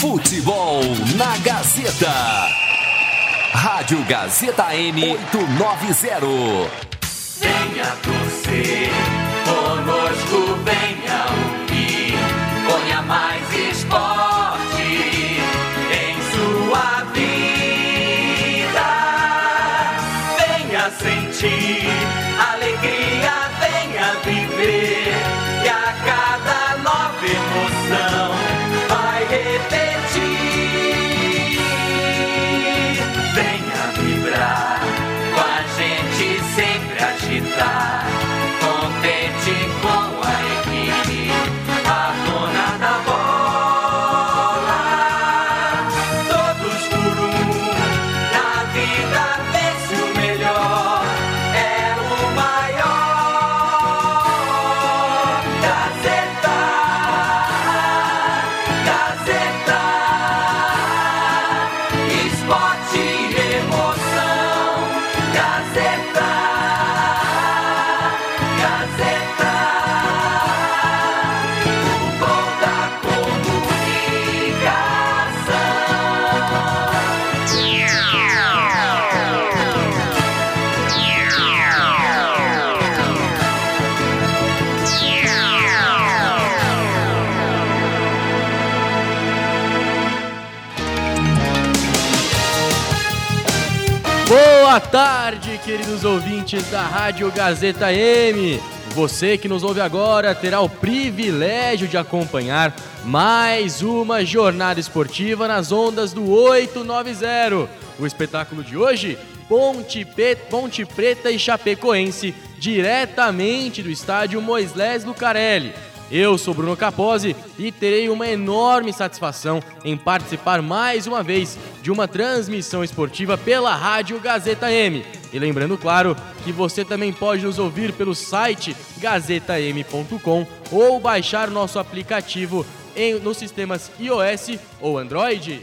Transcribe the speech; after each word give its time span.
Futebol 0.00 0.80
na 1.14 1.36
Gazeta. 1.44 2.10
Rádio 3.52 4.02
Gazeta 4.04 4.74
M 4.74 4.98
890. 4.98 6.70
Venha 7.38 7.84
torcer, 8.02 8.90
conosco 9.44 10.56
venha 10.64 11.26
ouvir. 11.28 12.16
Ponha 12.66 13.02
mais 13.02 13.52
esporte 13.52 15.42
em 15.92 16.16
sua 16.32 17.04
vida. 17.12 18.90
Venha 20.38 20.90
sentir 20.92 21.90
alegria, 22.38 23.50
venha 23.60 24.14
viver. 24.24 24.99
see. 30.12 30.49
Esporte 62.50 62.98
e 62.98 63.54
emoção, 63.58 64.74
Gazeta, 65.32 66.39
Boa 94.30 94.78
tarde, 94.78 95.58
queridos 95.64 96.04
ouvintes 96.04 96.62
da 96.70 96.82
Rádio 96.82 97.32
Gazeta 97.32 97.92
M. 97.92 98.62
Você 98.94 99.36
que 99.36 99.48
nos 99.48 99.64
ouve 99.64 99.80
agora 99.80 100.32
terá 100.36 100.60
o 100.60 100.68
privilégio 100.68 101.88
de 101.88 101.96
acompanhar 101.96 102.72
mais 103.04 103.82
uma 103.82 104.24
jornada 104.24 104.78
esportiva 104.78 105.48
nas 105.48 105.72
ondas 105.72 106.12
do 106.12 106.30
890. 106.30 107.68
O 107.98 108.06
espetáculo 108.06 108.62
de 108.62 108.76
hoje, 108.76 109.18
Ponte, 109.48 110.04
Pe- 110.04 110.36
Ponte 110.48 110.84
Preta 110.86 111.28
e 111.32 111.36
Chapecoense, 111.36 112.32
diretamente 112.56 113.82
do 113.82 113.90
estádio 113.90 114.40
Moisés 114.40 115.04
Lucarelli. 115.04 115.74
Eu 116.08 116.36
sou 116.38 116.54
Bruno 116.54 116.76
Capozzi 116.76 117.34
e 117.58 117.70
terei 117.70 118.08
uma 118.08 118.28
enorme 118.28 118.92
satisfação 118.92 119.60
em 119.84 119.96
participar 119.96 120.60
mais 120.62 121.06
uma 121.06 121.22
vez 121.22 121.56
de 121.82 121.90
uma 121.90 122.06
transmissão 122.06 122.84
esportiva 122.84 123.36
pela 123.38 123.74
Rádio 123.74 124.20
Gazeta 124.20 124.70
M. 124.70 125.04
E 125.32 125.38
lembrando, 125.38 125.78
claro, 125.78 126.16
que 126.44 126.52
você 126.52 126.84
também 126.84 127.12
pode 127.12 127.44
nos 127.44 127.58
ouvir 127.58 127.92
pelo 127.92 128.14
site 128.14 128.76
gazetam.com 128.98 130.46
ou 130.70 131.00
baixar 131.00 131.50
nosso 131.50 131.78
aplicativo 131.78 132.66
em, 132.96 133.14
nos 133.14 133.36
sistemas 133.36 133.90
iOS 133.98 134.58
ou 134.80 134.98
Android. 134.98 135.62